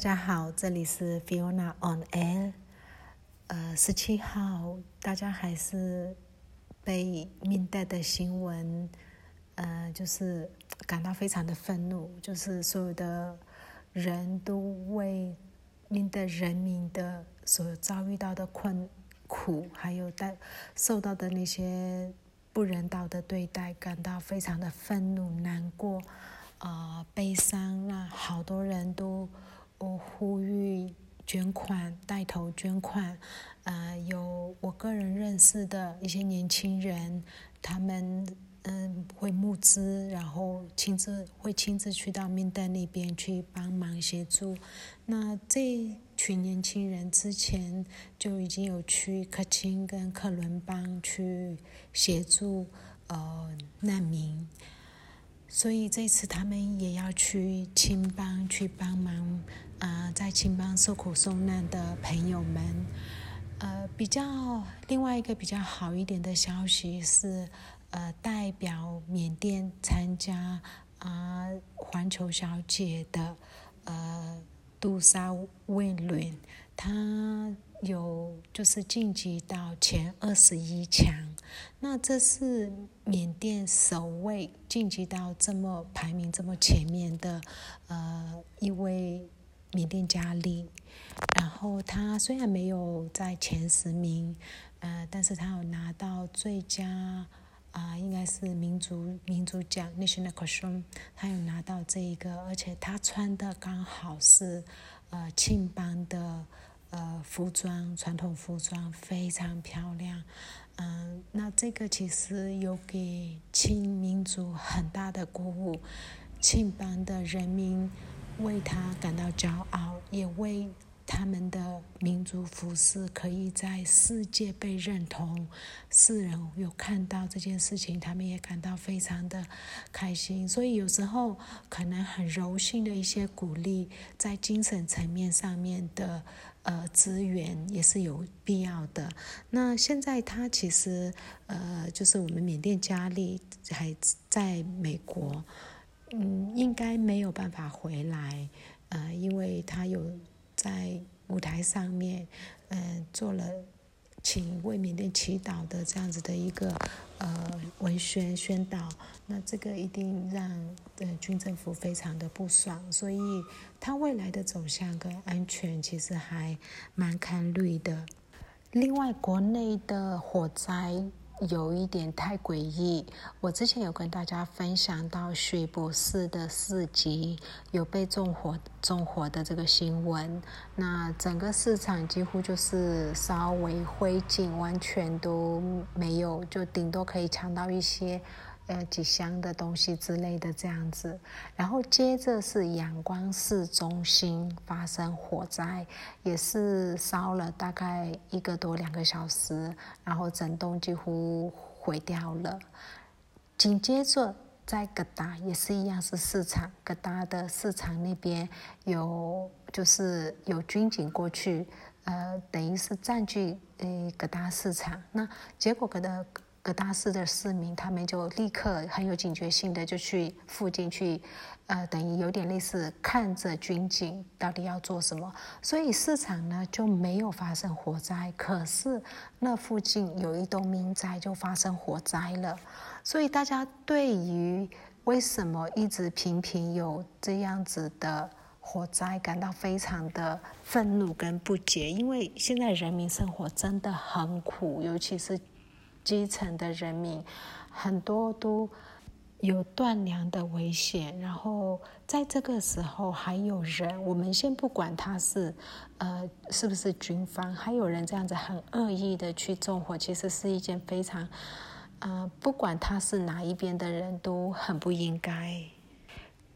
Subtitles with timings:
[0.00, 2.54] 大家好，这里是 Fiona on Air。
[3.48, 6.16] 呃，十七号，大家还是
[6.82, 8.88] 被明代的新闻，
[9.56, 10.50] 呃，就是
[10.86, 13.38] 感到非常的愤怒，就是所有的
[13.92, 14.58] 人都
[14.94, 15.36] 为
[15.88, 18.88] 明的人民的所遭遇到的困
[19.26, 20.34] 苦，还有带
[20.74, 22.10] 受到的那些
[22.54, 26.00] 不人道的对待，感到非常的愤怒、难过，
[26.56, 27.86] 啊，悲伤。
[27.86, 29.28] 那好多人都。
[29.80, 30.94] 我呼吁
[31.26, 33.18] 捐款，带头捐款。
[33.64, 37.24] 呃，有我个人认识的一些年轻人，
[37.62, 38.26] 他们
[38.64, 44.54] 嗯会募资，然后亲自会亲自去到缅甸那边去帮忙协助。
[45.06, 47.86] 那这群年轻人之前
[48.18, 51.56] 就已经有去克钦跟克伦邦去
[51.94, 52.66] 协助
[53.06, 54.46] 呃难民。
[55.52, 59.42] 所以这次他们也要去青帮去帮忙，
[59.80, 62.86] 啊，在青帮受苦受难的朋友们，
[63.58, 67.48] 呃，比较另外一个比较好一点的消息是，
[67.90, 70.60] 呃，代表缅甸参加
[70.98, 73.36] 啊环球小姐的
[73.84, 74.42] 呃
[74.78, 75.34] 杜莎
[75.66, 76.38] 威伦，
[76.76, 81.06] 她有就是晋级到前二十一强。
[81.80, 82.70] 那这是
[83.04, 87.40] 缅甸首位晋级到这么排名这么前面的
[87.88, 89.26] 呃一位
[89.72, 90.68] 缅甸佳丽，
[91.36, 94.34] 然后她虽然没有在前十名，
[94.80, 96.86] 呃，但是她有拿到最佳
[97.72, 100.82] 啊，应该是民族民族奖 National Costume，
[101.14, 104.64] 她有拿到这一个，而且她穿的刚好是
[105.10, 106.44] 呃庆邦的
[106.90, 110.22] 呃服装，传统服装非常漂亮。
[110.76, 115.78] 嗯，那这个其实有给庆民族很大的鼓舞，
[116.40, 117.90] 庆邦的人民
[118.42, 120.68] 为他感到骄傲，也为
[121.06, 125.46] 他们的民族服饰可以在世界被认同，
[125.90, 129.46] 世人有看到这件事情，他们也感到非常的
[129.92, 130.48] 开心。
[130.48, 131.36] 所以有时候
[131.68, 136.22] 可能很柔性的一些鼓励，在精神层面上面的。
[136.62, 139.08] 呃，资源也是有必要的。
[139.48, 141.10] 那现在他其实
[141.46, 143.96] 呃，就是我们缅甸佳丽还
[144.28, 145.42] 在美国，
[146.12, 148.48] 嗯，应该没有办法回来，
[148.90, 150.04] 呃，因为他有
[150.54, 152.26] 在舞台上面，
[152.68, 153.44] 嗯，做了。
[154.22, 156.70] 请为缅甸祈祷的这样子的一个
[157.16, 158.86] 呃文宣宣导，
[159.26, 160.46] 那这个一定让
[160.98, 163.18] 呃军政府非常的不爽，所以
[163.80, 166.54] 他未来的走向跟安全其实还
[166.94, 168.04] 蛮看虑的。
[168.72, 171.02] 另外，国内的火灾。
[171.48, 173.06] 有一点太诡异。
[173.40, 177.38] 我之前有跟大家分享到水博士的四级
[177.70, 180.42] 有被纵火纵火的这个新闻，
[180.76, 185.62] 那整个市场几乎就是稍微灰烬，完全都
[185.94, 188.20] 没有，就顶多可以抢到一些。
[188.70, 191.18] 呃，几箱的东西之类的这样子，
[191.56, 195.84] 然后接着是阳光市中心发生火灾，
[196.22, 202.56] 也是烧了大概一个多两个小时，然后整栋几乎毁掉了。
[203.58, 204.32] 紧接着
[204.64, 208.48] 在格达也是一样是市场，格达的市场那边
[208.84, 211.66] 有就是有军警过去，
[212.04, 216.24] 呃，等于是占据呃格达市场，那结果格达。
[216.62, 221.18] 各大市的市民，他们就立刻很有警觉性的就去附近去，
[221.68, 225.32] 呃，等于有点类似看着军警到底要做什么，
[225.62, 228.30] 所以市场呢就没有发生火灾。
[228.36, 229.02] 可是
[229.38, 232.54] 那附近有一栋民宅就发生火灾了，
[233.02, 234.68] 所以大家对于
[235.04, 238.28] 为什么一直频频有这样子的
[238.60, 245.40] 火灾感到非常的愤怒跟不解，因为现在人民生活真的很苦，尤其是。
[246.04, 247.24] 基层的人民
[247.70, 248.68] 很多都
[249.40, 255.54] 有断粮的危险，然后在这个时候还有人，我们先不管他是
[255.98, 261.26] 呃是不是军方，还有人这样子很恶意的去纵火，其实是一件非常
[262.00, 265.62] 呃不管他是哪一边的人都很不应该。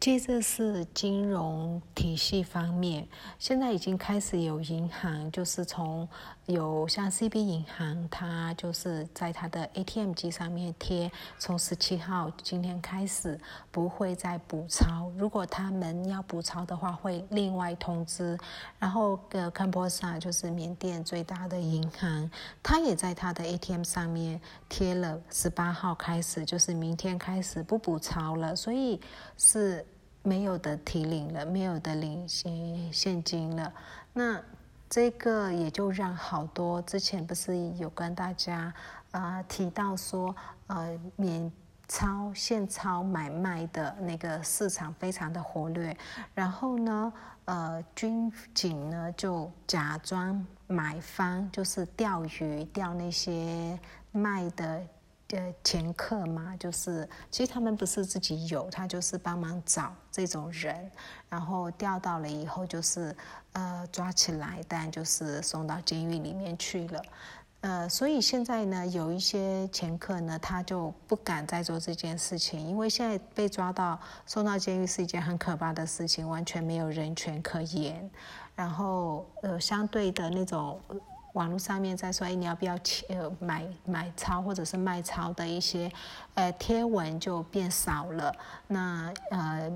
[0.04, 3.08] 接着是金融体系方面，
[3.38, 6.06] 现在已经开始有银行，就是从
[6.44, 13.40] 有像 CB 银行，它就是在它的 ATM 机上面贴，从十七号今天开始
[13.70, 18.38] 不会再补钞，如果他们要补钞的话，会另外通知。
[18.78, 22.30] 然后的坎波萨就是缅甸最大的银行，
[22.62, 29.00] 它也在它的 ATM 上面贴了十八号开始，就是明天开始不补钞了，所以
[29.38, 29.82] 是。
[30.24, 33.72] 没有的提领了，没有的领现现金了。
[34.14, 34.40] 那
[34.88, 38.72] 这个也就让好多之前不是有跟大家
[39.10, 40.34] 啊提到说，
[40.68, 41.52] 呃，免
[41.86, 45.94] 钞现钞买卖的那个市场非常的活跃。
[46.34, 47.12] 然后呢，
[47.44, 53.78] 呃，军警呢就假装买方，就是钓鱼钓那些
[54.10, 54.82] 卖的。
[55.30, 60.88] 呃，前客嘛，就是其实他们不是自己有，他就是帮忙找这种人，
[61.28, 63.16] 然后钓到了以后就是
[63.54, 67.02] 呃抓起来，但就是送到监狱里面去了。
[67.62, 78.08] 呃，所以现在呢，有一些前客呢，他就不敢再做这件事情，因为现在被抓到送到监狱是一件很可怕的事情，完全没有人权可言。
[78.54, 80.78] 然后呃，相对的那种。
[81.34, 82.74] 网络上面在说，哎，你要不要
[83.08, 85.90] 呃买买超或者是卖超的一些
[86.34, 88.34] 呃贴文就变少了。
[88.66, 89.70] 那呃，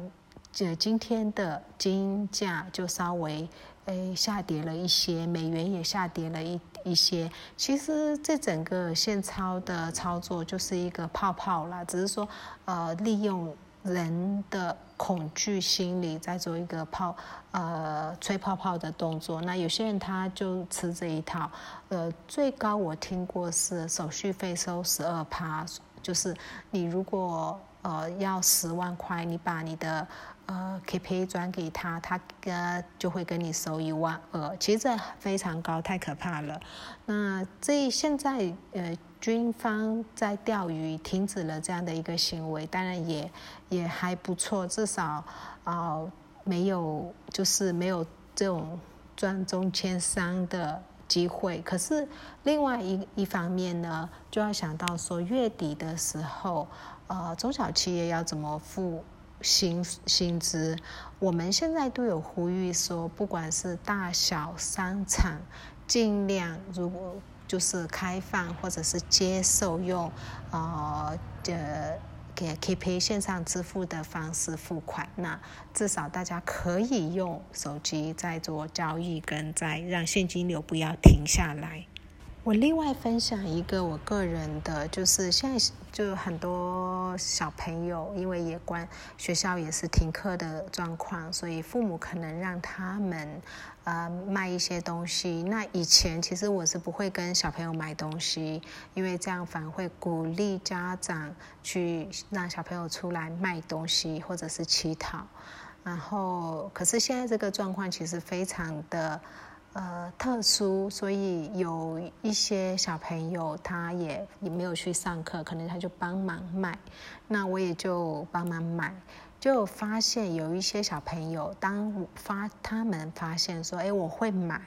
[0.50, 3.48] 这今天的金价就稍微
[3.84, 7.30] 诶下跌了一些，美元也下跌了一一些。
[7.56, 12.28] 其实这整个现钞的操作就是一个泡泡啦，只是说
[12.64, 13.54] 呃利用。
[13.82, 17.16] 人的恐惧心理在做一个泡
[17.52, 21.50] 呃吹泡泡的动作，那有些人他就吃这一套，
[21.88, 25.64] 呃，最高我听过是手续费收十二趴，
[26.02, 26.36] 就是
[26.70, 30.06] 你如果呃要十万块，你把你的
[30.46, 36.60] 呃 KPI 转给他，他呃就会跟你收一万二，其实这非常高，太可怕了。
[37.06, 38.96] 那这现在呃。
[39.20, 43.28] 军方在钓鱼，停止了这样的一个行为，当然也
[43.68, 45.24] 也还不错，至少
[45.64, 46.00] 啊
[46.44, 48.78] 没有就是没有这种
[49.16, 51.60] 赚中千商的机会。
[51.62, 52.06] 可是
[52.44, 56.68] 另外一一方面呢，就要想到说月底的时候，
[57.08, 59.04] 呃，中小企业要怎么付
[59.42, 60.78] 薪薪资？
[61.18, 65.40] 我们现在都有呼吁说，不管是大小商场，
[65.86, 67.16] 尽量如果。
[67.48, 70.12] 就是开放或者是接受用，
[70.50, 71.98] 呃，的
[72.34, 75.40] 给 K P 线上支付的方式付款，那
[75.72, 81.86] 至少大家可以用手机在做交易，跟在让现金流不要停下来。
[82.48, 93.42] 我另外分享一个我个人的，就是现在就很多小朋友，因为也关学校也是停课的状况，所以父母可能让他们
[93.84, 95.42] 呃卖一些东西。
[95.42, 98.62] 那以前其实我是不会跟小朋友买东西，
[98.94, 105.18] 因为这样反而会鼓励家长去让小朋友出来卖东西或者是乞讨。
[105.84, 109.20] 然后，可是现在这个状况其实非常的。
[109.74, 116.76] 呃，特殊，所以有一些小朋友他也也没有去上课，可能他就帮忙卖，
[117.28, 118.92] 那我也就帮忙买，
[119.38, 124.60] 就发现有一些小朋友，当发他们发现说，哎，我会买。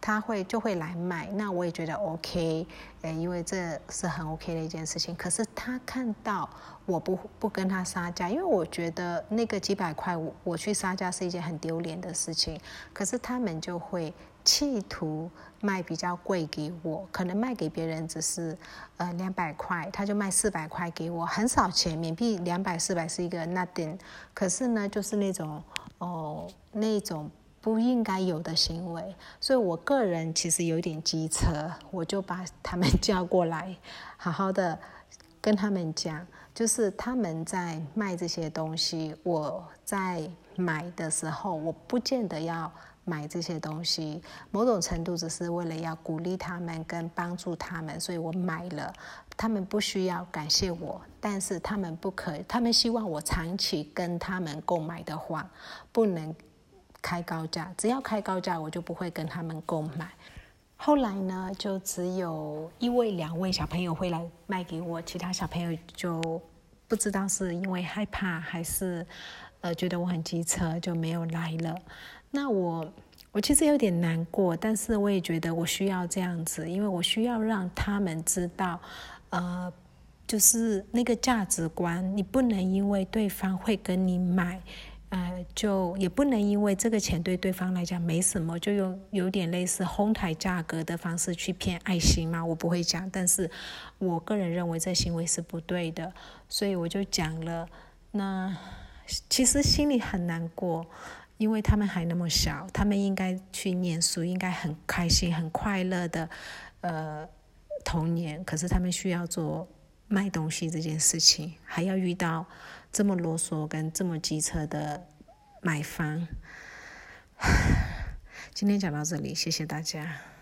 [0.00, 2.66] 他会就会来买，那我也觉得 OK，
[3.02, 5.14] 诶，因为这是很 OK 的一件事情。
[5.14, 6.48] 可是他看到
[6.86, 12.58] 我不不跟他杀价，因为我觉得那个几百块我我去杀价是一件很丢脸的事情。
[12.94, 14.14] 可是他们就会
[14.46, 18.56] 企图卖比较贵给我，可能卖给别人只是
[18.96, 23.98] 呃两百块，他就卖四百块给我，很少钱，缅币两百四百是一个 nothing。
[24.32, 25.62] 可是呢，就是那种
[25.98, 27.30] 哦那种。
[27.58, 33.76] 不应该有的行为，所以我个人其实有点机车，我就把他们叫过来，
[34.16, 34.78] 好好的
[35.40, 42.70] 跟他们讲，就是他们在卖这些东西，我在买的时候，我不见得要
[43.06, 44.20] 买这些东西，
[44.50, 48.92] 某种程度只是为了要鼓励他们跟帮助他们，所以我买了，
[49.34, 55.48] 他们不需要感谢我，但是他们不可，他们希望我长期跟他们购买的话，
[55.90, 56.34] 不能。
[57.02, 60.10] 开高价，只要开高价，我就不会跟他们购买。
[60.76, 66.42] 后来呢，就只有一位、两位小朋友会来卖给我，其他小朋友就
[66.88, 69.06] 不知道是因为害怕还是
[69.60, 71.78] 呃觉得我很机车，就没有来了。
[72.30, 72.92] 那我
[73.32, 78.80] 我其实有点难过，但是我也觉得我需要这样子，因为我需要让他们知道，
[79.30, 79.72] 呃，
[80.26, 84.60] 就是那个价值观，你不能因为对方会跟你买。
[85.08, 92.44] 呃，就也不能因为这个钱对对方来讲没什么，就用有点类似哄抬价格的方式去骗爱心嘛？
[92.44, 93.48] 我不会讲，但是
[93.98, 96.12] 我个人认为这行为是不对的，
[96.48, 97.68] 所以我就讲了。
[98.10, 98.54] 那
[99.28, 100.84] 其实心里很难过，
[101.36, 106.28] 因为他们还那么小，他们应该去念书，应该很开心、很快乐的
[106.80, 107.28] 呃
[107.84, 109.68] 童年，可是他们需要做
[110.08, 112.46] 卖东西这件事情，还要遇到。
[112.92, 115.06] 这么啰嗦跟这么机车的
[115.60, 116.26] 买方。
[118.54, 120.35] 今天讲到这里，谢谢大家。